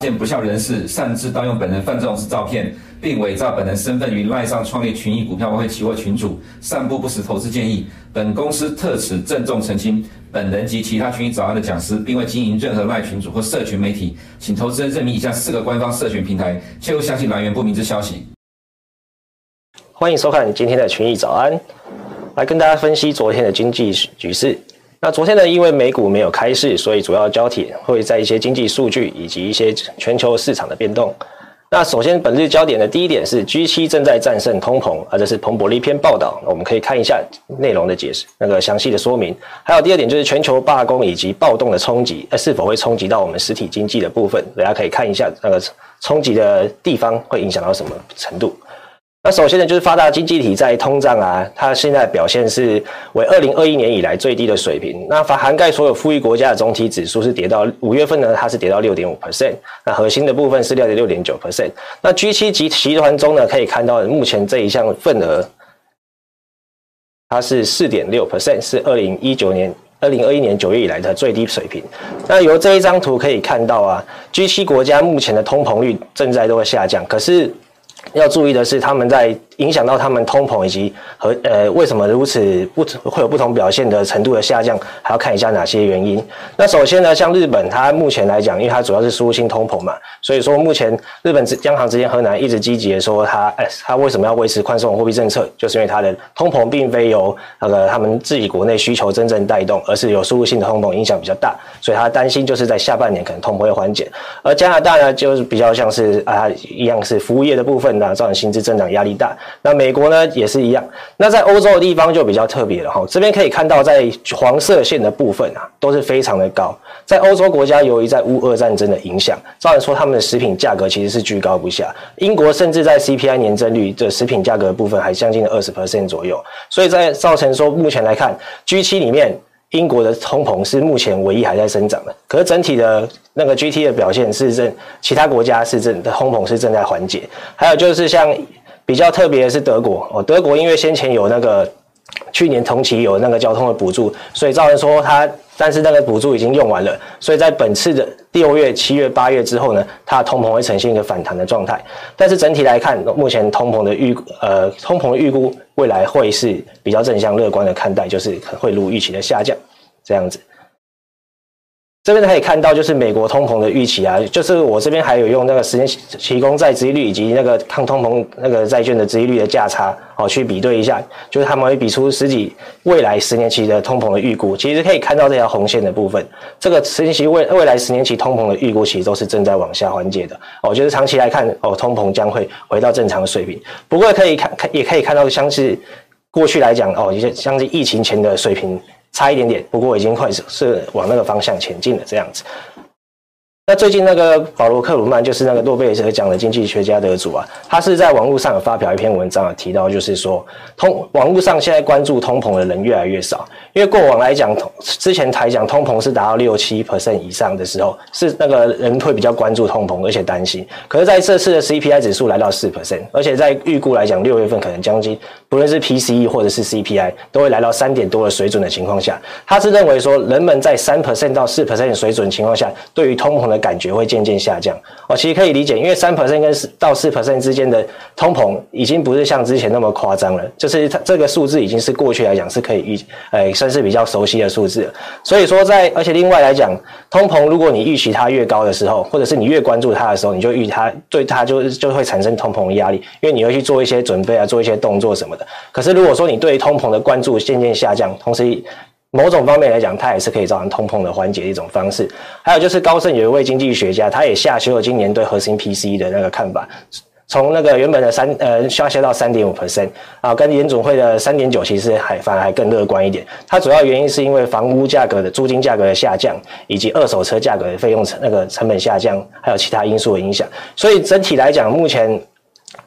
[0.00, 7.84] 见不肖人士擅自盗用本人范仲式照片，并伪造本人身份于赖上创立群益股票外汇期货群组，散布不实投资建议。
[8.12, 18.24] 本公司特此郑重澄清，本人及其他群益早安的讲师，并未经营任何赖群组或社群媒体，请投资人认明以下四个官方社群平台，切勿相信来源不明之消息。
[19.92, 21.60] 欢迎收看今天的群益早安，
[22.36, 24.56] 来跟大家分析昨天的经济局势。
[25.00, 31.14] 那昨天呢，因为美股没有开市，所以主要焦点会在一些经济数据以及一些全球市场的变动。
[31.70, 36.42] 那首先，本日焦点的第一点是 G7 正在战胜通膨，啊，这是彭博的一篇报道。
[36.44, 37.22] 我们可以看一下
[37.60, 39.36] 内容的解释，那个详细的说明。
[39.62, 44.44] 还有第二点就是全球罢工以及暴动的冲击，那是否会冲击到我们实体经济的部分？
[44.56, 45.62] 大家可以看一下那个
[46.00, 48.56] 冲击的地方会影响到什么程度。
[49.24, 52.82] 那首先呢，就是发达经济体在通胀啊，它现在表现是
[53.14, 55.06] 为二零二一年以来最低的水平。
[55.10, 59.54] 那涵盖所有富裕国家的总体指数是跌到五月份呢，它是跌到六点五 percent。
[59.84, 61.70] 那核心的部分是六点六点九 percent。
[62.00, 65.46] 那 G 七集集团中呢，可以看到目前这一项份额，
[67.28, 71.82] 它是四点六 percent，是二零一九年、二零二一年九月以来的最低水平。
[72.28, 77.52] 那由这一张图可以看到啊，G 七国家目前的通膨率正在都会下降，可是。
[78.12, 86.20] 要注意的是，他们在影响到他们通膨以及和呃为什么如此不会有不同表现的程度的下降，还要看一下哪些原因。
[86.56, 90.92] 那首先呢，像日本，它目前来讲，因为它主要是输入性通膨嘛，所以说目前
[91.22, 104.10] 日本央行之间河南一直积极的说它，哎，它为什么要维持宽松货币政策，就是因为它的通膨并非由那个他们自己国内需求真正带动，而是有输入性的通膨影响比较大，所以他担心就是在下半年可能通膨会缓解。
[104.42, 108.14] 而加拿大呢，就是比较像是啊一样是服务业的部分呢。
[108.18, 109.36] 造成薪资增长压力大。
[109.62, 110.82] 那美国呢也是一样。
[111.16, 113.04] 那在欧洲的地方就比较特别了哈。
[113.08, 116.76] 这边可以看到，在黄色线的部分啊，都是非常的高。
[117.04, 121.94] 在欧洲国家，由于在乌俄战争的影响，造成说他们的食品价格其实是居高不下。
[122.16, 126.38] 英国甚至在 CPI 年增率的食品价格部分还将近了二十 percent 左右。
[126.70, 128.36] 所以在造成说目前来看
[128.66, 129.38] ，G7 里面。
[129.72, 137.28] 英国的通膨是目前唯一还在生长的，可是整体的那个 GT 的表现是正，其他国家是正的通膨是正在缓解。
[137.54, 138.34] 还有就是像
[138.88, 141.70] 比较特别的是德国哦，德国因为先前有那个
[142.32, 145.28] 去年同期有那个交通的补助，所以造成说它。
[145.60, 151.84] 但是那个补助已经用完了，所以在本次的六月、七月、八月之后呢，它的通膨会呈现一个反弹的状态。
[152.14, 159.56] 但是整体来看，目前通膨的预呃通膨预估未来会是比较正向乐观的看待，就是会如预期的下降
[160.04, 160.38] 这样子。
[162.08, 172.50] 这边可以看到，就是美国通膨的预期啊，就是我这边还有用那个十年期公债殖利率以及那个抗通膨那个债券的殖利率的价差哦，去比对一下，就是他们会比出实际
[172.84, 174.56] 未来十年期的通膨的预估。
[174.56, 176.26] 其实可以看到这条红线的部分，
[176.58, 183.60] 这个十年期未未来十年期通膨的预估其实都是正在往下缓解的哦，就是长期来看哦，通膨将会回到正常的水平。
[183.86, 185.78] 不过可以看看也可以看到，像是
[186.30, 188.80] 过去来讲哦，一些像是疫情前的水平。
[189.18, 192.44] 差一点点，不过已经快是是往那个方向前进了，这样子。
[193.68, 200.42] 那最近那个保罗克鲁曼就是那个诺贝尔奖的经济学家得主啊，他是在网络上有发表一篇文章啊，提到就是说
[200.74, 210.66] 通网络上现在关注通膨的人越来越少，因为过往来讲，之前台讲通膨是达到六七 percent 以上的时候，是那个人会比较关注通膨，而且担心。
[210.88, 224.76] 可是在这次的 CPI 指数来到四 percent，而且在预估来讲，六月份可能将近不论是 PCE 或者是 CPI 都会来到三点多的水准的情况下，他是认为说人们在三 percent 到四 percent 的水准情况下，对于通膨的感觉会渐渐下降
[225.08, 227.84] 哦，其实可以理解，因为三 percent 跟到四 percent 之间的
[228.16, 232.98] 通膨已经不是像之前那么夸张了，就是它这个数字已经是过去来讲是可以预，
[233.32, 234.92] 诶，算是比较熟悉的数字了。
[235.22, 236.78] 所以说在，而且另外来讲，
[237.10, 245.46] 通膨如果你预期它越高的时候，或者是你越关注它的时候，你就预它对它就就会产生通膨压力，因为你会去做一些准备啊，做一些动作什么的。
[245.72, 248.62] 可是如果说你对通膨的关注渐渐下降，同时
[249.10, 252.06] 某种方面来讲，它也是可以造成通膨的缓解的一种方式。
[252.42, 256.68] 还有就是高盛有一位经济学家，他也下修了今年对核心 PCE 的那个看法，
[257.26, 259.88] 从那个原本的三呃下修到三点五 percent
[260.20, 263.26] 啊，跟联准会的三点九其实还反而还更乐观一点。
[263.46, 266.36] 它主要原因是因为房屋价格的租金价格的下降，
[266.66, 270.46] 以及二手车价格的费用成那个成本下降，还有其他因素的影响。
[270.76, 272.20] 所以整体来讲，目前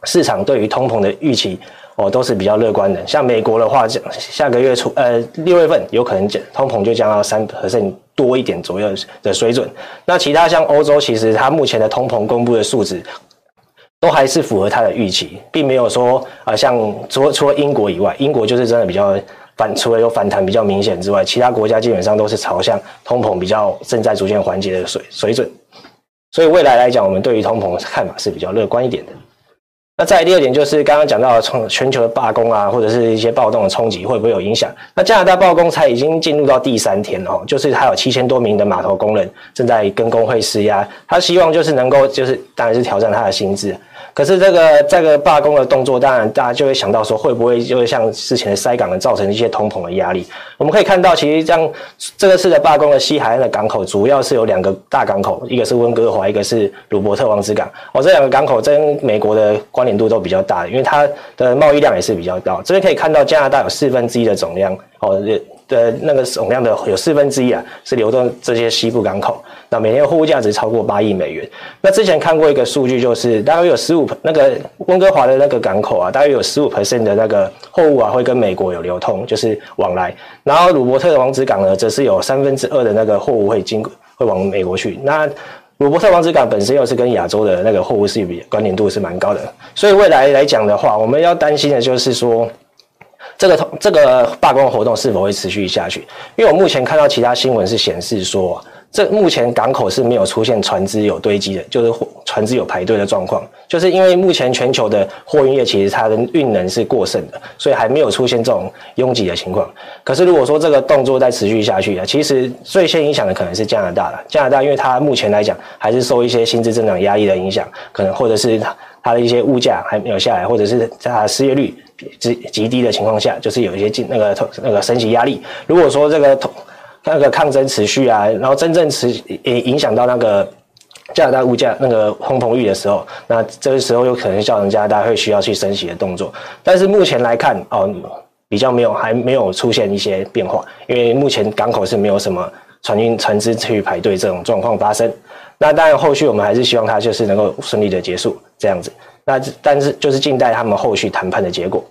[0.04, 1.60] 市场对于通膨的预期。
[2.02, 3.06] 哦，都是比较乐观的。
[3.06, 8.90] 像美国的话，下个月初，呃，六月份有可能减通膨就降到三和剩多一点左右
[9.22, 9.70] 的水准。
[10.06, 13.02] 那其他像欧洲，其实它目前的通膨公布的数字
[14.00, 16.76] 都还是符合它的预期，并没有说啊、呃，像
[17.08, 19.16] 除了除了英国以外，英国就是真的比较
[19.56, 25.48] 反，除了有反弹比较明显之外，其他国家基本上都是朝向通膨比较正在逐渐缓解的水水准。
[26.32, 29.12] 所以未来来讲，我们对于通膨看法是比较乐观一点的。
[30.02, 34.68] 那再第二点就是刚刚讲到从全球的罢工啊，或者是一些暴动的冲击会不会有影响？
[34.96, 43.78] 那加拿大罢工才已经进入到第三天哦，就是还有七千多名的码头工人正在跟工会施压，他希望就是能够就是当然是挑战他的薪资。
[44.14, 50.26] 可是这个这个罢工的动作，当然大家就会想到说，会不会就会像之前的塞港造成一些通膨的压力？
[50.58, 51.72] 我们可以看到，其实这样
[52.18, 57.70] 这个次的罢工的西海岸的港口，主要是有两个大港口，一个是温哥华，一个是鲁伯特王子港。
[57.94, 62.62] 哦，这两个港口跟美国的关联度都比较大，因为它的贸易量也是比较高。
[62.64, 65.22] 这边可以看到，加拿大有四分之一的总量，哦。
[65.72, 71.50] 的那个总量的有四分之一啊，是流动这些西部港口，那每年货物价值超过八亿美元。
[71.80, 74.52] 那之前看过一个数据，就是大约有十五那个
[74.88, 80.14] 温哥华的那个港口啊，大约有十五 percent 的那个货物啊会跟美国有流通，就是往来。
[80.44, 83.82] 然后鲁伯特王子港呢，则是有三分之二的那个货物会经
[84.16, 85.00] 会往美国去。
[85.04, 85.26] 那
[85.78, 89.40] 鲁伯特王子港本身又是跟亚洲的那个货物是比关联度是蛮高的，
[89.74, 92.48] 所以未来来讲的话，我们要担心的就是说。
[93.42, 96.08] 这个这个罢工活动是否会持续下去？
[96.36, 103.42] 因为我目前看到其他新闻是显示说，这目前港口是没有出现船只有堆积的，就是船只有排队的状况。
[103.68, 109.70] 就是因为目前全球的货运业其实它的运能是过剩的，所以还没有出现这种拥挤的情况。
[110.04, 114.22] 可是如果说这个动作再持续下去啊，其实最先影响的可能是加拿大了。
[114.28, 118.60] 加拿大因为它目前来讲还是受一些薪资增长压力的影响，可能或者是
[119.02, 121.74] 它的一些物价还没有下来，或者是它失业率。
[122.20, 125.40] 极极低的情况下，就是有一些进那个那个升息压力。
[125.68, 126.36] 如果说这个
[127.04, 129.10] 那个抗争持续啊，然后真正持
[129.44, 130.48] 影影响到那个
[131.14, 136.34] 加拿大物价那个通膨率的时候，那这个时候有可能造成加拿大会需要去升息的动作。
[136.64, 137.90] 但是目前来看哦，
[138.48, 142.52] 比较没有还没有出现一些变化，因为目前港口是没有什么
[142.84, 145.12] 船运船只去排队这种状况发生。
[145.58, 148.92] 那当然后续我们还是希望它就是能够顺利的结束这样子。
[149.26, 151.84] 那但是就是静待他们后续谈判的结果。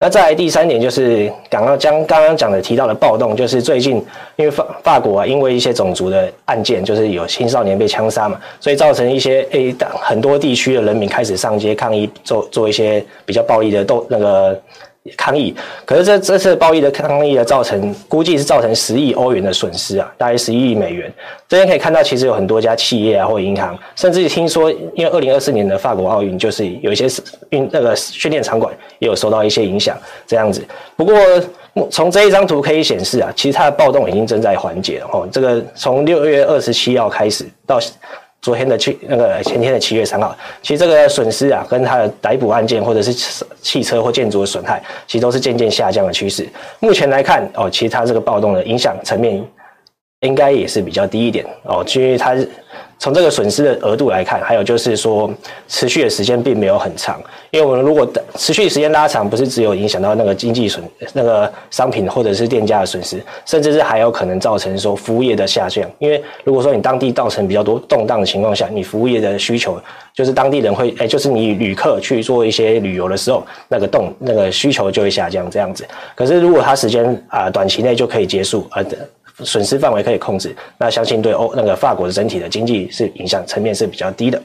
[0.00, 3.96] 那再来第三点就是刚刚将刚刚讲的提到的暴动，就是最近
[4.36, 14.60] 因为法法国啊，因为一些种族的案件，就是有青少年被枪杀嘛，所以造成一些诶很多地区的人民开始上街抗议，做做一些比较暴力的斗那个。
[15.16, 21.12] 抗议，可是这这次暴力的抗议的造成，估计是造成十亿欧元的损失啊，大约十一亿美元。
[21.48, 27.06] 这边可以看到，其实有很多家企业啊，或银行，甚至听说，因为二零二四年的法国奥运，就是有一些
[27.50, 29.96] 运那个训练场馆也有受到一些影响，
[30.26, 30.64] 这样子。
[30.96, 31.16] 不过
[31.90, 35.28] 从这一张图可以显示啊，其实它的暴动已经正在缓解了哦。
[35.32, 37.78] 这个从六月二十七号开始到。
[38.40, 43.12] 昨天的七那个前天的七月三号，其实这个损失啊，跟他的逮捕案件或者是
[43.60, 46.48] 汽车或建筑的损害，其实都是渐渐下降的趋势。
[46.80, 49.44] 目前来看，哦，其实它这个暴动的影响层面，
[50.20, 52.36] 应该也是比较低一点哦，因为它。
[52.98, 55.32] 从这个损失的额度来看，还有就是说
[55.68, 65.88] 持续的时间并没有很长，因为我们如果持续时间拉长，不是只有影响到那个经济损那个商品或者是店家的损失，甚至是还有可能造成说服务业的下降。
[65.98, 69.80] 因为如果说你当地造成比较多动荡的情况下，你服务业的需求
[70.12, 75.86] 就是当地人会哎，就是你旅客去做一些旅游的时候，那个动那个需求就会下降这样子。
[76.16, 78.82] 可是如果它时间啊短期内就可以结束啊。
[79.44, 84.42] 损失范围可以控制，那相信对欧那个法国的整体的经济是影响层面是比较低的。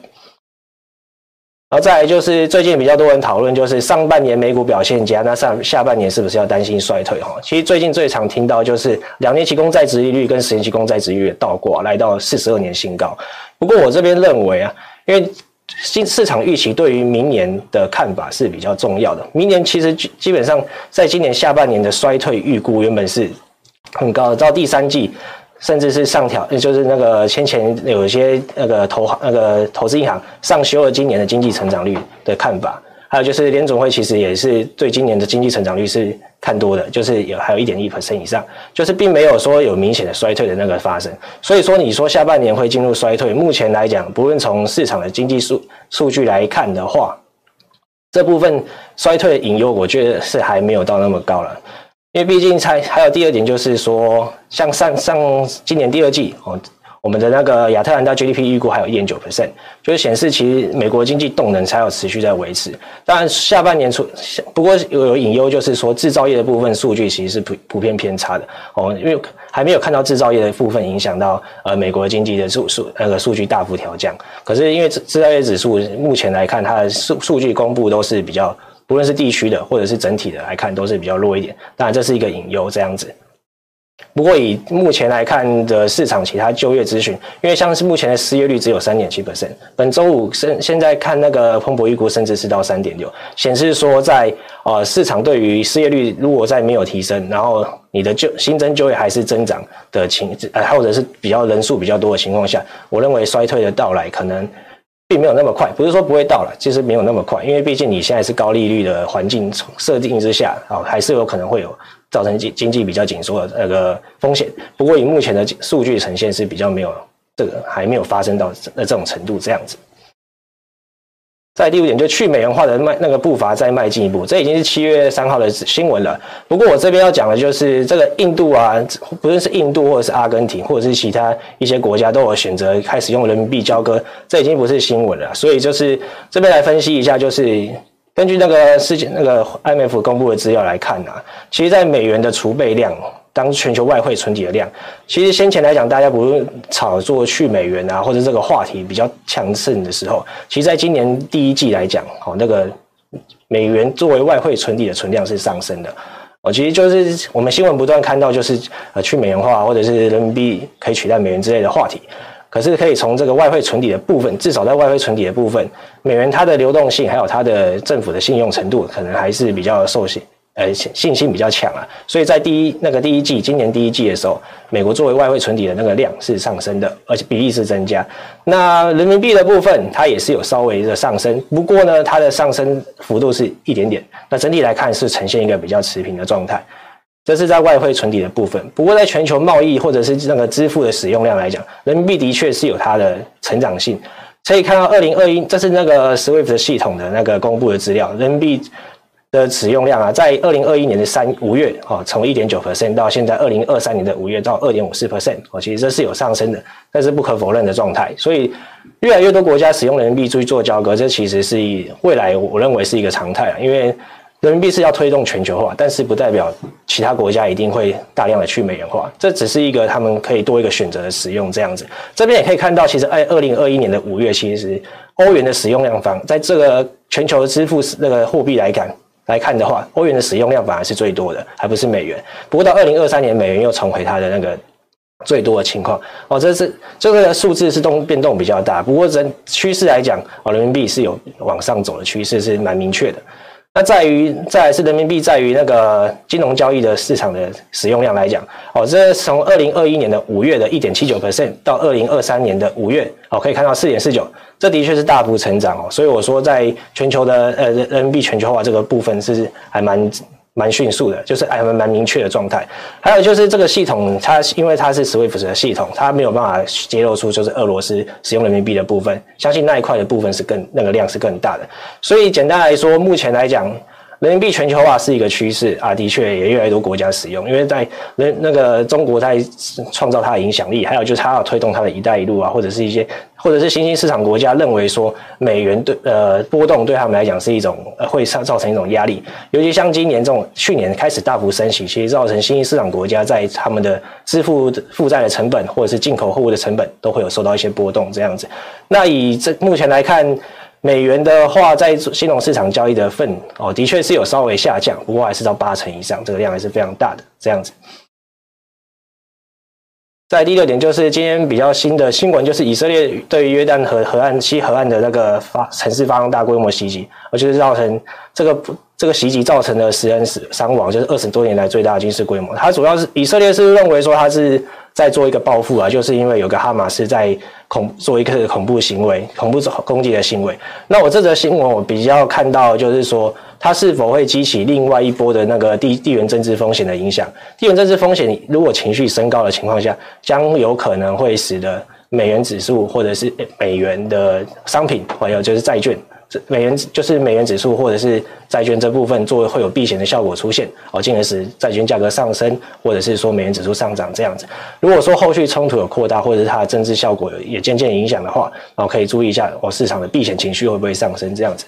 [1.69, 7.19] 然后再来就是最近比较多人讨论，就是上半年美股表现佳，那上下半年是不是要担心衰退？
[7.19, 13.17] 哈，其实最近最常听到就是两年期公债殖利率跟十年期公债殖利率倒挂，来到四十二年新高。
[13.57, 14.71] 不过我这边认为啊，
[15.05, 15.27] 因为
[15.81, 19.27] 新市场预期对于明年的看法是比较重要的。
[19.33, 23.31] 明年其实基本上在今年下半年的衰退预估原本是。
[23.93, 25.11] 很高，到第三季，
[25.59, 32.81] 甚至是上调，就是那个先前有一些那个投行、那个投资银行上修了今年的经济成长率的看法。
[33.07, 41.13] 还有就是联总会其实也是对今年的经济成长率是看多的，就是有还有一点一 percent 以上，就是并没有说有明显的衰退的那个发生。
[41.39, 47.15] 所以说，你说下半年会进入衰退，目前来讲，不论从市场的经济数数据来看的话，
[48.11, 48.63] 这部分
[48.97, 51.55] 衰退的隐忧，我觉得是还没有到那么高了。
[52.13, 55.17] 因为毕竟才还有第二点，就是说，像上上
[55.65, 56.59] 今年第二季哦，
[57.01, 59.49] 我们的那个亚特兰大 GDP 预估还有一点九 percent，
[59.81, 62.71] 就是显示其实美国经济动能才有持续在维持。
[63.03, 64.07] 当然下半年出，
[64.53, 74.15] 不过有有隐忧，就是说制造业的部分数据其实是普普遍偏差的哦，因为还没有看到制造业的部分影响到呃美国经济的数数那个数据大幅调降。
[74.43, 78.55] 可是因为制制造业指数目前来看，它的数数据公布都是比较。
[78.93, 81.55] 无论是地区的或者是整体的来看，都是比较弱一点。
[81.75, 83.11] 当然，这是一个隐忧，这样子。
[84.13, 94.31] 不过以目前来看的市场其他就业资讯，因为像是目前的失业率只有三点七 percent，本周五现现在看那个彭博预估甚至是到三点六，显示说在
[94.63, 104.47] 呃市场对于失业率如果再没有提升，然后你的就新增就业还是增长的情，呃或者是比较人数比较多的情况下，我认为衰退的到来可能
[105.13, 111.77] 并没有那么快，不是说不会到了，其实没有那么快，因为毕竟你现在是高利率的环境设定之下啊、还是有可能会有。
[112.09, 116.93] 造成经经济比较紧缩的那个风险，不过以目前的数据呈现是比较没有
[117.35, 119.75] 这个还没有发生到那这种程度这样子。
[121.55, 126.19] 在第五点，就去美元化的迈那个步伐再迈进一步，这已经是七月三号的新闻了。
[126.47, 128.75] 不过我这边要讲的就是这个印度啊，
[129.21, 135.33] 不论是印度或者是阿根廷，或者是其他一些国家都有选择开始用人民币交割，这已经不是新闻了。
[135.33, 135.99] 所以就是
[136.31, 137.69] 这边来分析一下，就是。
[138.15, 141.19] 根据那个世界那个 IMF 公布的资料来看啊，
[141.49, 142.95] 其实，在美元的储备量，
[143.33, 144.69] 当全球外汇存底的量，
[145.07, 152.67] 其实先前来讲，大家不论炒作去美元啊，或者这个话题比较强盛的时候，其实在今年第一季来讲，哦，那个
[153.47, 155.93] 美元作为外汇存底的存量是上升的。
[156.41, 158.59] 哦，其实就是我们新闻不断看到，就是
[158.93, 162.01] 呃去美元化或者是人民币可以取代美元之类的话题。
[162.49, 165.67] 可是可以从这个外汇存底的部分，至少在外汇存底的部分，
[166.03, 170.21] 美元它的流动性还有它的政府的信用程度，可能还是比较受限，
[170.55, 171.87] 呃信心比较强啊。
[172.07, 178.05] 所以在第一那个第一季，今年第一季的时候，美国作为外汇存底的那个量是上升的，而且比例是增加。
[178.43, 184.03] 那人民币的部分，它也是有稍微的上升，不过呢，它的上升幅度是一点点。
[184.29, 186.63] 那整体来看是呈现一个比较持平的状态。
[187.25, 193.97] 这是在外汇存底的部分，不过在全球贸易或者是那个支付的使用量来讲，人民币的确是有它的成长性。
[194.45, 198.61] 可以看到，二零二一这是那个 SWIFT 系统的那个公布的资料，人民币
[199.33, 208.13] 的使用量啊，在二零二一年的三五月啊，从一点九 percent 到现在二零二三年的五月到二点五四 percent，哦，其实这是有上升的，但是不可否认的状态。
[208.15, 208.53] 所以
[208.99, 211.57] 越来越多国家使用人民币去做交割，这其实是
[212.01, 213.93] 未来我认为是一个常态啊，因为。
[214.43, 216.53] 人民币是要推动全球化，但是不代表
[216.85, 221.87] 其他国家一定会大量的去美元化，这只是一个他们可以多一个选择的使用这样子。
[222.13, 228.93] 这边也可以看到，其实在二零二一年的五月，其实欧元的使用量方在这个全球支付那个货币来看
[229.27, 232.21] 来看的话，欧元的使用量反而是最多的，还不是美元。
[232.49, 234.57] 不过到二零二三年，美元又重回它的那个
[235.23, 238.83] 最多的情况哦，这是这个数字是动变动比较大。
[238.83, 243.21] 不过整趋势来讲，哦，人民币是有往上走的趋势，是蛮明确的。
[243.75, 254.27] 那在于再来是人民币在于那个金融交易的市场的使用量来讲，哦，这从二零二一年的五月的一点七九 percent 到二零二三年的五月，哦，可以看到四点四九，
[254.59, 255.87] 这的确是大幅成长哦。
[255.89, 260.09] 所以我说，在全球的呃人民币全球化这个部分是还蛮。
[260.53, 262.67] 蛮迅速的，就是还蛮蛮明确的状态。
[263.01, 271.67] 还有就是这个系统，它因为它是 SWIFT 的系统，它没有办法揭露出就是俄罗斯使用人民币的部分，相信那一块的部分是更那个量是更大的。
[272.01, 273.75] 所以简单来说，目前来讲。
[274.23, 279.37] 人民币全球化是一个趋势啊，的确也越来越多国家使用，因为在人那个中国在
[279.91, 298.47] 创造它的影响力，还有就是它要推动它的一带一路啊，或者是一些或者是新兴市场国家认为说美元对呃波动对他们来讲是一种呃会造造成一种压力，尤其像今年这种去年开始大幅升息，其实造成新兴市场国家在他们的支付负债的成本或者是进口货物的成本都会有受到一些波动这样子。
[298.87, 300.25] 那以这目前来看。
[300.85, 307.71] 美元的话，在金融市场交易的份哦，的确是有稍微下降，不过还是到八成以上，这个量还是非常大的这样子。
[310.27, 318.01] 在第六点，就是今天比较新的新闻，就是以色列对于约旦河河岸西河岸的那个发城市发动大规模袭击，而且是造成
[318.33, 318.53] 这个
[319.03, 322.55] 这个袭击造成的十人死伤亡，就是二十多年来最大的军事规模。
[322.55, 324.63] 它主要是以色列是认为说它是。
[324.93, 327.35] 在做一个报复啊，就是因为有个哈马斯在
[327.67, 330.55] 恐做一个恐怖行为、恐怖攻击的行为。
[330.87, 337.27] 那我这则新闻我比较看到，就是说它是否会激起另外一波的那个地地缘政治风险的影响。
[337.57, 345.97] 地缘政治风险如果情绪升高的情况下，将有可能会使得美元指数或者是美元的商品，还有就是债券。
[346.47, 354.45] 美元就是美元指数或者是债券这部分，作为会有避险的效果出现，哦，进而使债券价格上升，或者是说美元指数上涨这样子。
[354.79, 361.65] 如果说后续冲突有扩大，或者是它的政治效果也渐渐影响的话，哦，可以注意一下哦，市场的避险情绪会不会上升这样子。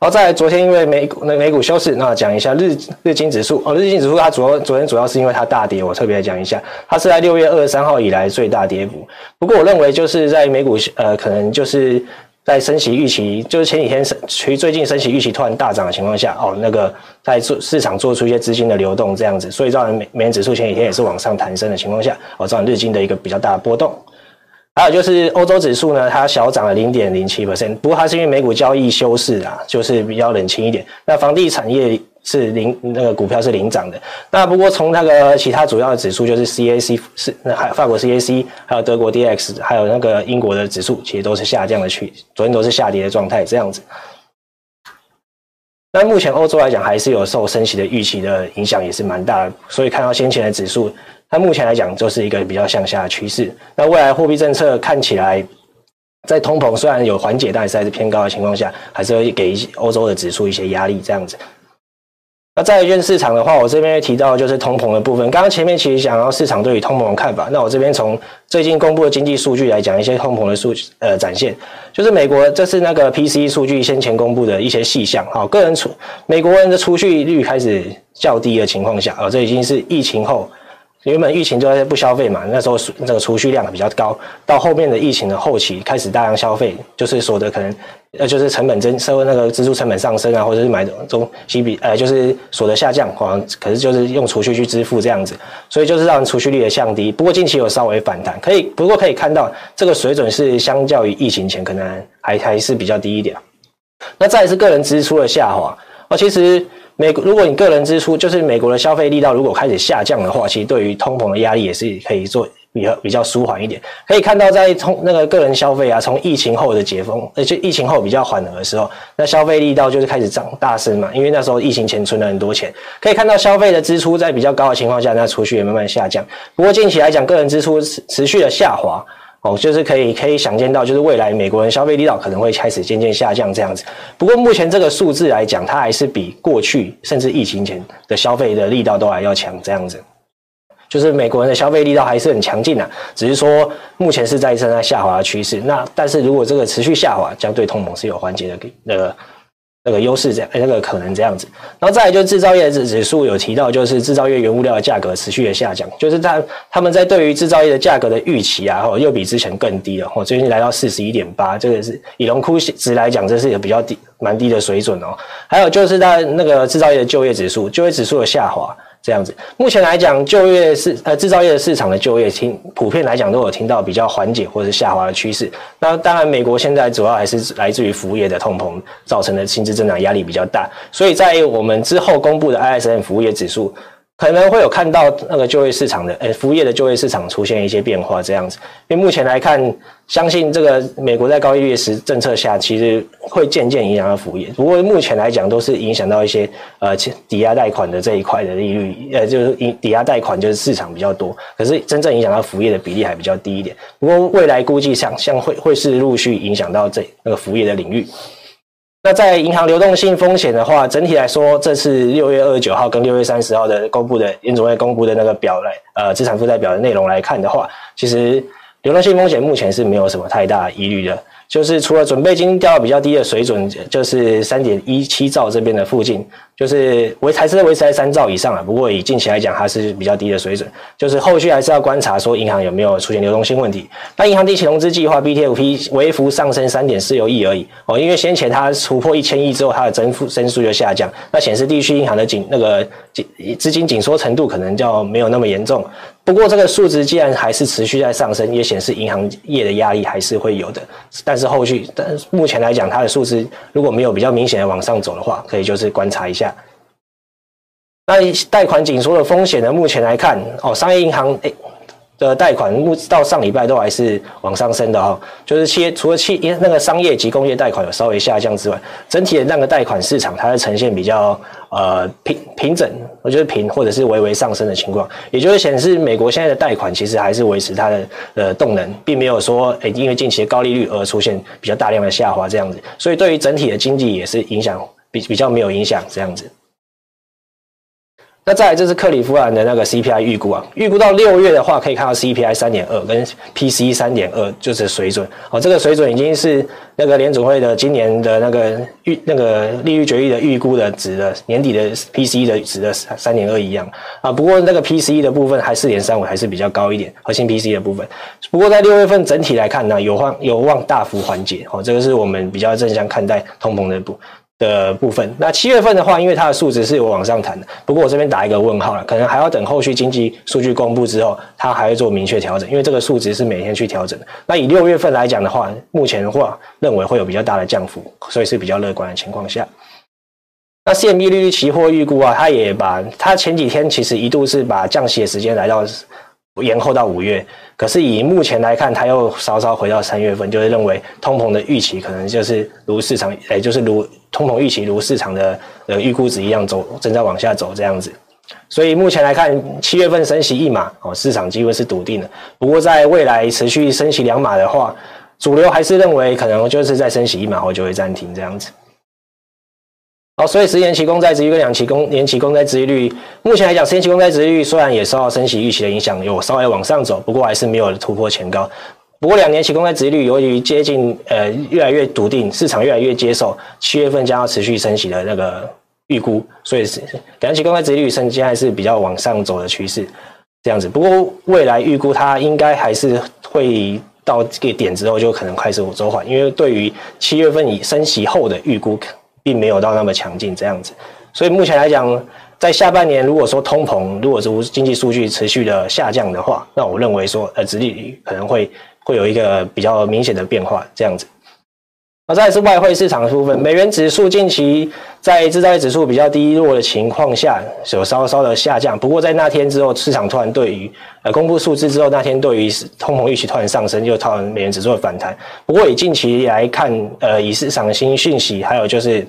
[0.00, 9.06] 好，再来昨天因为美股那美股休市，那讲一下日日经指数哦，日经指数它主要昨天主要是因为它大跌，我特别来讲一下，它是在六月二十三号以来最大跌幅。
[9.38, 12.02] 不过我认为就是在美股呃可能就是。
[12.44, 23.96] 在升息预期，就是前几天升，其实最近升息预期突然大涨的情况下，哦，那个在做市场做出一些资金的流动这样子，所以造成美美元指数前几天也是往上弹升的情况下，哦，造成日经的一个比较大的波动。
[24.74, 30.84] 还有就是欧洲指数呢，它小涨了零点零七 percent，不过它是因为美股交易休市啊，就是比较冷清一点。
[31.04, 34.00] 那房地产业是零，那个股票是领涨的。
[34.30, 43.80] 那不过从那个其他主要的指数，就是 CAC 是那还有法国 CAC，还有德国 D X，还有那个英国的指数，其实都是下降的趋，昨天都是下跌的状态，这样子。
[45.92, 49.52] 那目前欧洲来讲，还是有受升息的预期的影响，也是蛮大的。
[49.68, 50.92] 所以看到先前的指数。
[51.34, 53.50] 它目前来讲，就是一个比较向下的趋势。
[53.74, 55.42] 那未来货币政策看起来，
[56.28, 61.34] 在通膨虽然有缓解，但是还是偏高的情况下，还是会给一些欧洲的指数一些压力，这样子。
[62.54, 65.30] 那债券市场的话，我这边提到就是通膨的部分。
[65.30, 71.56] 刚刚前面其实讲到市场对于通膨的看法，那我这边从最近公布的经济数据来讲一些通膨的数呃展现，
[71.94, 75.26] 就是美国这是那个 PCE 数据先前公布的一些细项。
[75.32, 75.90] 好，个人储
[76.26, 80.46] 美国人的储蓄率开始较低的情况下，哦，这已经是疫情后。
[81.04, 84.16] 原本疫情就在不消费嘛，那时候这个储蓄量比较高，
[84.46, 87.74] 到后面的疫情的后期开始大量消费，就是所得可能
[88.18, 95.34] 呃就是成本增，社会那个支出成本上升啊，或者是买的中息比呃就是所得下降，好像可是就是用储蓄去支付这样子，
[95.68, 97.10] 所以就是让储蓄率的降低。
[97.10, 103.36] 不过近期有稍微反弹，可以不过可以看到这个水准是相较于疫情前可能还还是比较低一点。
[104.18, 105.76] 那再是个人支出的下滑，
[106.12, 106.64] 哦其实。
[106.96, 113.80] 美国，如果你个人支出就是美国的消费力道如果开始下降的话，其实对于通膨的压力也是可以做比较比较舒缓一点。
[114.06, 122.72] 可以看到，在通那个个人消费啊，从疫情后的解封，而且疫情后比较缓和的时候，那消费力道就是开始涨大升嘛，因为那时候疫情前存了很多钱。
[123.00, 126.22] 可以看到消费的支出在比较高的情况下，那储蓄也慢慢下降。
[126.54, 129.02] 不过近期来讲，个人支出持持续的下滑。
[129.42, 133.84] 哦，就是可以可以想见到，就是未来美国人消费力道可能会开始渐渐下降这样子。
[134.16, 140.02] 不过目前这个数字来讲，它还是比过去甚至疫情前的消费的力道都还要强这样子。
[140.88, 145.60] 就是美国人的消费力道还是很强劲的，只是说目前是在正在下滑的趋势。
[145.62, 149.16] 那但是如果这个持续下滑，将对通膨是有缓解的那个。
[149.84, 151.46] 那个优势这样，那个可能这样子，
[151.80, 156.40] 然后再来就是制造业指指数有提到，就是制造业原物料的价格持续的下降，就是他
[156.70, 165.16] 他们在对于制造业的价格的预期啊，又比之前更低了，哦，最近来到四十一点八，这个是以龙枯值来讲，这是一个比较低、蛮低的水准哦。
[165.48, 168.76] 还有就是在那个制造业的就业指数，就业指数的下滑。
[169.02, 175.50] 这样子，目前来讲，就业市呃制造业的市场的就业听普遍来讲都有听到比较缓解或者是下滑的趋势。
[175.80, 183.74] 那当然，美国现在主要还是来自于服务业的通膨造成的薪资增长压力比较大，所以在我们之后公布的 ISM 服务业指数。
[184.22, 188.56] 可能会有看到那个就业市场的，呃，服务业的就业市场出现一些变化这样子。
[188.86, 189.60] 因为目前来看，
[190.06, 194.46] 相信这个美国在高利率时政策下，其实会渐渐影响到服务业。
[194.54, 203.74] 不过目前来讲，都是影响到一些呃抵押贷款的这一块的利率，呃，就是抵押贷款就是市场比较多，可是真正影响到服务业的比例还比较低一点。
[203.98, 208.06] 不过未来估计像，像会会是陆续影响到这那个服务业的领域。
[209.04, 218.40] 那在银行流动性风险的话，整体来说，这次六月二十九号跟六月三十号的公布的联准会公布的那个表来，呃，资产负债表的内容来看的话，其实
[218.82, 221.20] 流动性风险目前是没有什么太大疑虑的。
[221.48, 226.26] 就是除了准备金掉到比较低的水准，就是三点一七兆这边的附近，
[226.56, 228.62] 就是维还是维持在三兆以上啊。
[228.64, 230.66] 不过以近期来讲，它是比较低的水准。
[230.96, 233.88] 就是后续还是要观察说银行有没有出现流动性问题。
[234.16, 243.26] 那银行定期融资计划 BTFP 微幅上升三点四六亿而已哦，因为先前它突破一千亿之后，它的增幅增速就下降，那显示地区银行的紧那个紧
[243.58, 245.84] 资金紧缩程度可能就没有那么严重。
[246.32, 250.80] 不过这个数值既然还是持续在上升，也显示银行业的压力还是会有的。
[251.22, 256.50] 但是后续，但目前来讲，它的数值如果没有比较明显的往上走的话，可以就是观察一下。
[258.06, 259.70] 那贷款紧缩的风险呢？
[259.70, 261.54] 目前来看，哦，商业银行诶。
[262.28, 271.38] 的贷款目到上礼拜都还是往上升的哈，就是企业除了企业那个商业及工业贷款有稍微下降之外，整体的那个贷款市场它是呈现比较
[271.70, 272.90] 呃平平整，
[273.22, 284.80] 我觉得平或者是微微上升的情况，也就是显示美国现在的贷款其实还是维持它的呃动能，并没有说诶因为近期的高利率而出现比较大量的下滑这样子，所以对于整体的经济也是影响
[285.10, 286.50] 比比较没有影响这样子。
[288.44, 293.24] 那再来，就是克利夫兰的那个 CPI 预估啊，预估到六月的话，可以看到 CPI 三点二跟
[293.54, 303.88] PCE 三点二就是水准哦，这个水准已经是那个联准会的今年的那个预那个利率决议的预估的值的年底的 PC 的值的三三点二一样
[304.20, 304.32] 啊。
[304.32, 308.04] 不过那个 PC 的部分还四点三五还是比较高一点，核心 PC 的部分。
[308.50, 314.18] 不过在六月份整体来看呢，有望有望大幅缓解哦，这个是我们比较正向看待通膨的部
[314.62, 324.26] 的部分，那七月份的话，因为它的数值是有往上弹的，不过我这边打一个问号了，可能还要等后续经济数据公布之后，它还会做明确调整，因为这个数值是每天去调整的。
[324.46, 329.66] 那以六月份来讲的话，目前的话认为会有比较大的降幅，所以是比较乐观的情况下。
[330.84, 335.84] 那 CMB 利率期货预估啊，它也把它前几天其实一度是把降息的时间来到
[336.60, 337.44] 延后到五月，
[337.76, 344.06] 可是以目前来看，它又稍稍回到三月份，就是认为通膨的预期可能就是如市场，也就是如。
[344.34, 348.10] 通膨预期如市场的呃预估值一样走，正在往下走这样子，
[348.66, 352.30] 所以目前来看，七月份升息一码哦，市场机会是笃定的。
[352.58, 354.96] 不过在未来持续升息两码的话，
[355.38, 358.70] 主流还是认为可能就是在升息一码后就会暂停这样子。
[360.46, 368.70] 所以十年期公债值率跟两期公年期公债值利率，目前来讲，十年期公债值利率虽然也受到升息预期的影响，有稍微往上走，不过还是没有突破前高。
[369.20, 375.70] 不过两年期公债值利率由于接近呃越来越笃定，市场越来越接受七月份将要持续升息的那个
[376.08, 377.00] 预估，所以是
[377.40, 380.04] 两年期公债殖利率现在是比较往上走的趋势，
[380.64, 380.88] 这样子。
[380.88, 388.98] 不过未来预估它应该还是会到这个点之后就可能开始走缓，因为对于七月份以升息后的预估
[389.42, 390.92] 并没有到那么强劲这样子。
[391.32, 392.26] 所以目前来讲，
[392.58, 398.70] 在下半年如果说通膨如果说经济数据持续的下降的话，那我认为说呃殖利率可能会。
[399.04, 401.26] 会有一个比较明显的变化，这样子。
[402.32, 404.90] 那再是外汇市场的部分，美元指数近期
[405.20, 408.98] 在制造业指数比较低落的情况下，有稍稍的下降。
[408.98, 410.90] 不过在那天之后，市场突然对于
[411.20, 415.36] 呃公布数字之后，那天对于通膨预期突然上升，就造成美元指数的反弹。
[415.66, 416.90] 不过以近期来看，
[417.20, 419.26] 呃，以市场的新讯息，还有就是。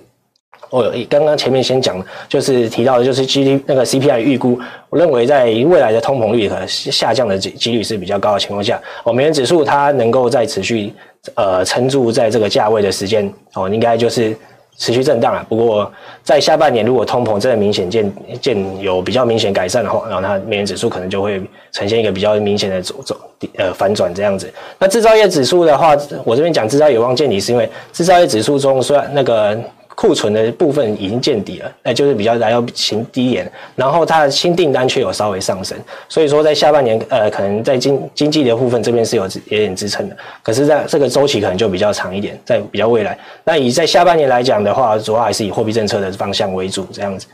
[0.73, 4.59] 我刚刚前面先讲，就是提到的，就是 G D 那个 C P I 预估，
[4.89, 10.91] 我认为在未来的通膨率和下降的几几率是比较高的情况下，哦，美元指数它能够再持续
[11.35, 14.35] 呃撑住在这个价位的时间，哦，应该就是。
[14.75, 15.89] 持续震荡啊，不过
[16.23, 21.39] 在下半年，如果通膨真的明显见见有比较明显改善的话，然后它美元指数可能就会
[21.71, 23.15] 呈现一个比较明显的走走
[23.57, 24.51] 呃反转这样子。
[24.79, 29.55] 那制造业指数的话，我这边讲制造业有望见底，是因为制造业指数中虽然那个。
[29.95, 35.77] 库存的部分已经见底了，那就是比较来到新低点，然后它的新订单却有稍微上升，
[36.09, 43.17] 所以说在下半年，呃，可能在经经济的部分这边是有有点支撑的，可是在这个周期可能就比较长一点，在比较未来。
[43.43, 47.27] 那以在下半年来讲的话，主要还是以货币政策的方向为主，这样子。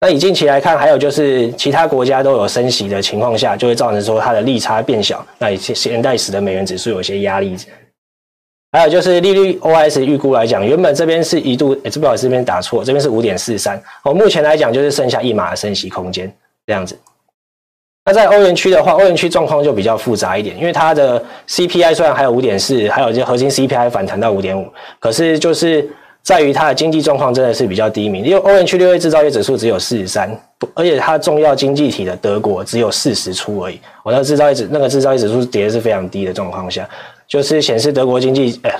[0.00, 7.56] 那以近期来看，还有就是其他国家都有升息的情况下，就会造成说它的利差变小，那以现在使得美元指数有些压力。
[8.70, 13.82] 还有就是利率 OS 预估来讲，原本这边是一度，哎，这不好意思，这边打错，这边是五点四三。
[14.04, 16.30] 我，目前来讲就是剩下一码的升息空间
[16.66, 16.98] 这样子。
[18.04, 24.66] 那在欧元区的话，欧元区状况就比较复杂一点，因为它的 CPI 虽然还有五点四，还有这核心 CPI 反弹到五点五，
[24.98, 25.88] 可是就是
[26.22, 30.30] 在于它的经济状况真的是比较低迷，因为欧元区六月制造业指数只有四十三，
[30.74, 33.80] 而且它重要经济体的德国只有四十出而已。
[34.02, 36.86] 我那制造业指那个制造业指数跌的是非常低的状况下。
[37.28, 38.70] 就是显示德国经济呃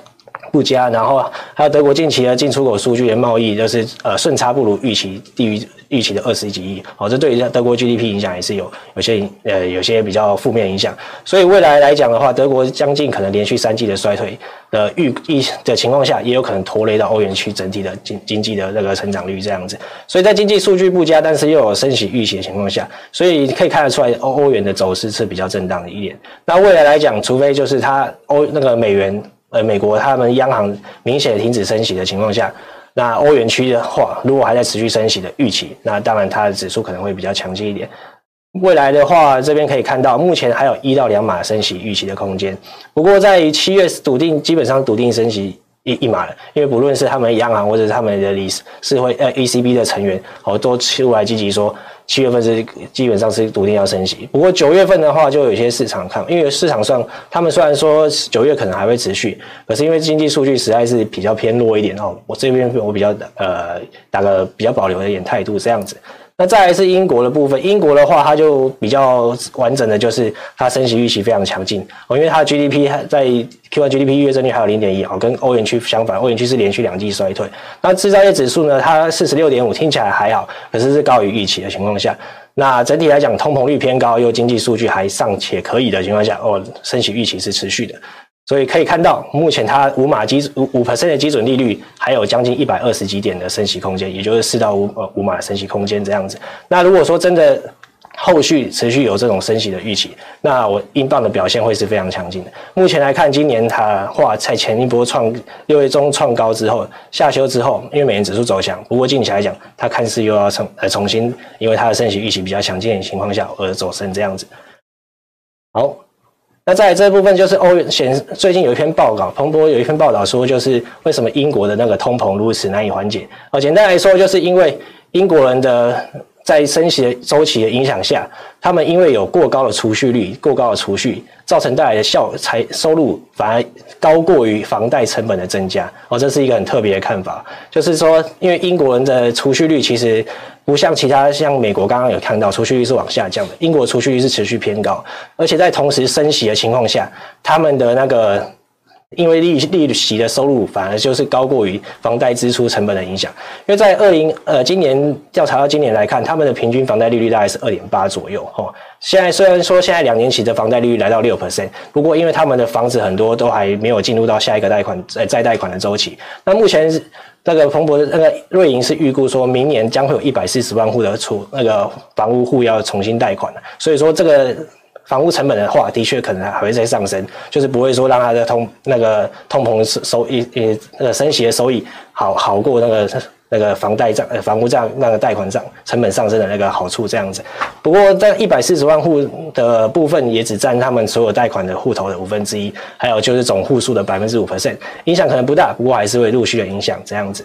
[0.50, 10.96] 不佳，然后还有德国近期的进出口数据的贸易就是呃顺差不如预期，低于预期的二十几亿，哦，这对于德国 GDP 影响也是有有些呃有些比较负面影响。
[11.24, 14.38] 所以未来来讲的话，德国将近可能连续三季的衰退
[14.70, 19.78] 的预预的情况下，也有可能拖累到欧元区整体的经经济的那个成长率这样子。
[20.06, 26.18] 所以在经济数据不佳，但是又有升息预期的情况下，所以可以看得出来欧欧元的走势是比较震荡的一点。
[26.44, 29.22] 那未来来讲，除非就是它欧那个美元。
[29.50, 32.52] 呃，美国他们央行明显停止升息的情况下，
[32.94, 37.88] 那欧元区的话，如果还在持续升息的预期，那当然它的指数可能会比较强劲一点。
[38.62, 42.56] 未来的话，这边可以看到，目前还有一到两码升息预期的空间。
[42.92, 48.48] 不过在七月笃定，基本上笃定升息一一码了，因为不论是他们央行或者是他们的理
[48.82, 51.74] 事会呃 ECB 的成员，哦，都出来积极说。
[52.08, 63.78] 七月份是基本上是笃定要升息，不过九月份的话就有些市场看，因为市场上他们虽然说九月可能还会持续，可是因为经济数据实在是比较偏弱一点哦，我这边我比较呃
[64.10, 65.96] 打个比较保留的一点态度这样子。
[66.40, 77.44] 那再来是英国的部分，英国的话它就比较完整的就是它升息预期非常强劲哦，因为它的 GDP 在 Q1 G D P 月增率还有零点一，哦，跟欧元区相反，欧元区是连续两季衰退。
[77.82, 82.16] 那制造业指数呢，它四十六点五，听起来还好，可是是高于预期的情况下。
[82.54, 87.96] 那整体来讲，通膨率偏高，又经济数据还尚且可以的情况下，哦，升息预期是持续的。
[88.48, 96.40] 所以可以看到，目前它五码基五五 percent 的基准利率，还有将近一百二十几点的升息空间，也就是四到五呃五码的升息空间这样子。
[96.66, 97.62] 那如果说真的
[98.16, 102.50] 后续持续有这种升息的预期，那我英镑的表现会是非常强劲的。
[102.72, 105.30] 目前来看，今年它话在前一波创
[105.66, 114.46] 六月中创高之后下修之后，因为美元指数走强，不过近期来讲，它看似又要重呃重新，因为它的升息预期比较强劲的情况下而走升这样子。
[115.74, 115.94] 好。
[116.68, 123.26] 那在这部分就是欧元显最近有一篇报告，彭博有一篇报道说，就是为什么英国的那个通膨如此难以缓解？
[123.50, 124.78] 哦，简单来说，就是因为
[125.12, 125.98] 英国人的
[126.48, 128.26] 在升息的周期的影响下，
[128.58, 133.62] 他们因为有过高的储蓄率、过高的储蓄，造成带来的效财收入反而
[134.00, 135.92] 高过于房贷成本的增加。
[136.08, 140.24] 哦，这是一个很特别的看法，就是说，因为英国人的储蓄率其实。
[140.64, 145.02] 不像其他像美国刚刚有看到储蓄率是往下降的，英国储蓄率是持续偏高，
[145.34, 147.10] 而且在同时升息的情况下，
[147.42, 148.46] 他们的那个
[149.16, 153.32] 因为利利息的收入反而就是高过于房贷支出成本的影响，
[153.66, 158.70] 因为在二零呃今年调查到今年来看，他们的平均房贷利率大概是二点八左右哈。
[159.00, 167.02] 现在虽然说现在两年期的房贷利率来到六 percent，不过因为他们的房子很多都还没有进入到下一个贷款呃再贷款的周期，那目前是。
[167.44, 174.54] 那个彭博的那个瑞银是预估说，明年将会有一百四十万户的出那个房屋户要重新贷款，所以说这个
[175.08, 183.08] 房屋成本的话，的确可能还会再上升，就是不会说让它的通那个通膨收益呃那个升息的收益好好过那个。
[183.50, 187.42] 那个房贷账、呃房屋账、那个贷款账成本上升的那个好处这样子，
[187.80, 197.42] 不过在一百四十万户的部分也只占他们所有贷款的户头的五分之一，还有就是总户数的百分之五 percent，影响可能不大，不过还是会陆续的影响这样子。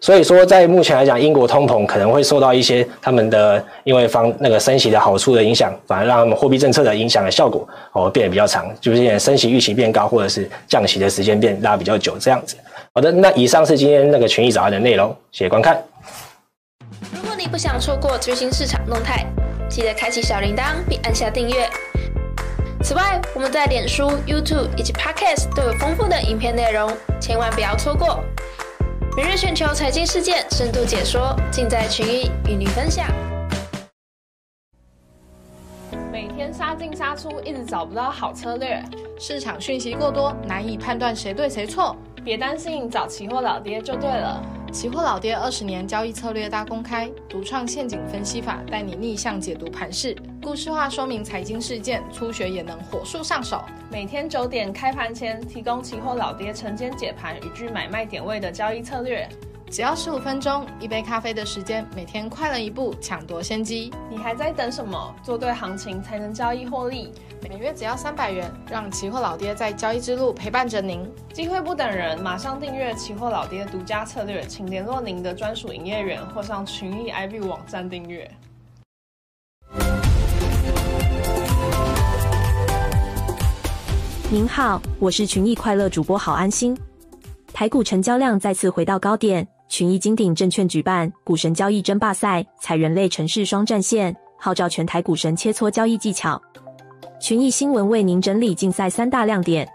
[0.00, 12.56] 所以说，在目前来讲，英国通膨可能会受到一些他们的因为方那个升息的好处的影响，反而让他们货币政策的影响的效果哦变得比较长，就是升息预期变高，或者是降息的时间变拉比较久这样子。
[12.94, 15.82] 好的，那以上是今天那个群益早安的内容，谢谢观看。
[17.12, 19.26] 如果你不想错过最新市场动态，
[19.68, 21.68] 记得开启小铃铛并按下订阅。
[22.82, 28.18] 此外，我们在脸书、YouTube 以及 Podcast 都有丰富的影片内容，千万不要错过。
[29.16, 33.08] 每日全球财经事件深度解说，尽在群益与你分享。
[36.12, 38.80] 每天杀进杀出，一直找不到好策略，
[39.18, 41.96] 市场讯息过多，难以判断谁对谁错。
[42.22, 44.42] 别担心，找期货老爹就对了。
[44.70, 53.62] 期货老爹二十年交易策略大公开，独创陷阱分析法，带你逆向解读盘势，故事化说明财经事件，初学也能火速上手。
[53.90, 59.28] 每天九点开盘前，提供期货老爹晨间解盘与具买卖点位的交易策略。
[59.70, 63.92] 只要十五分钟，一杯咖啡的时间，每天快了一步，抢夺先机。
[64.10, 65.14] 你还在等什么？
[65.22, 67.12] 做对行情才能交易获利。
[67.48, 71.08] 每月只要三百元，让期货老爹在交易之路陪伴着您。
[71.32, 78.28] 机会不等人，马上订阅期货老爹独家策略，请联络您的专属营业员或上群益 IB 网站订阅。
[84.32, 86.76] 您好，我是群益快乐主播郝安心。
[87.52, 89.46] 台股成交量再次回到高点。
[89.70, 96.42] 群益金鼎证券举办股神交易争霸赛，采人类城市双战线，号召全台股神切磋交易技巧。
[97.20, 99.66] 群益新闻为您整理竞赛三大亮点：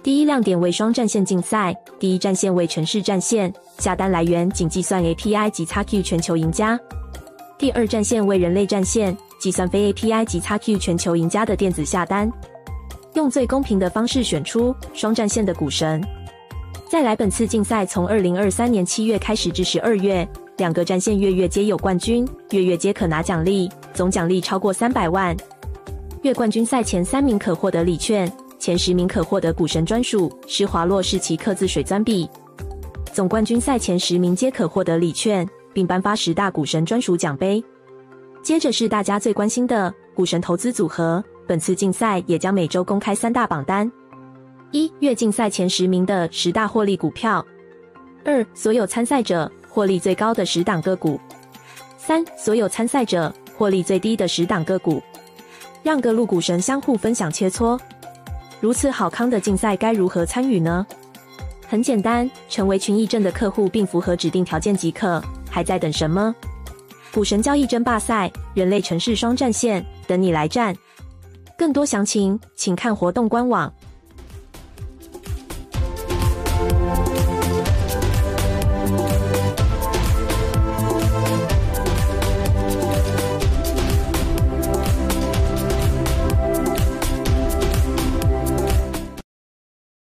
[0.00, 6.78] 第一亮点为双战线竞赛，第一战线为城市战线，下单来源仅计算 API 及 XQ 全球赢家；
[7.58, 12.30] 第二战线为人类战线，计算非 API 及 XQ 全球赢家的电子下单，
[13.14, 16.00] 用最公平的方式选出双战线的股神。
[16.88, 20.26] 再来，本次竞赛从二零二三年七月开始至十二月，
[20.58, 25.36] 两个战线月月皆有冠军，月月皆可拿奖励，总奖励超过三百万。
[26.22, 32.28] 月冠军赛前三名可获得礼券，前十名可获得股神专属施华洛世奇刻字水钻笔。
[33.12, 37.62] 总冠军赛前十名皆可获得礼券，并颁发十大股神专属奖杯。
[38.44, 43.90] 接着是大家最关心的股神投资组合，本次竞赛也将每周公开三大榜单。
[44.72, 47.40] 一月竞赛前十名的十大获利股票；
[48.24, 51.18] 二所有参赛者获利最高的十档个股；
[51.96, 55.02] 三所有参赛者获利最低的十档个股。
[55.82, 57.78] 让各路股神相互分享切磋。
[58.60, 60.84] 如此好康的竞赛该如何参与呢？
[61.68, 65.22] 很简单，成为群益证的客户并符合指定条件即可。
[65.48, 66.34] 还在等什么？
[67.14, 70.76] 股神交易争霸赛，人类城市双战线，等你来战。
[71.56, 73.72] 更多详情，请看活动官网。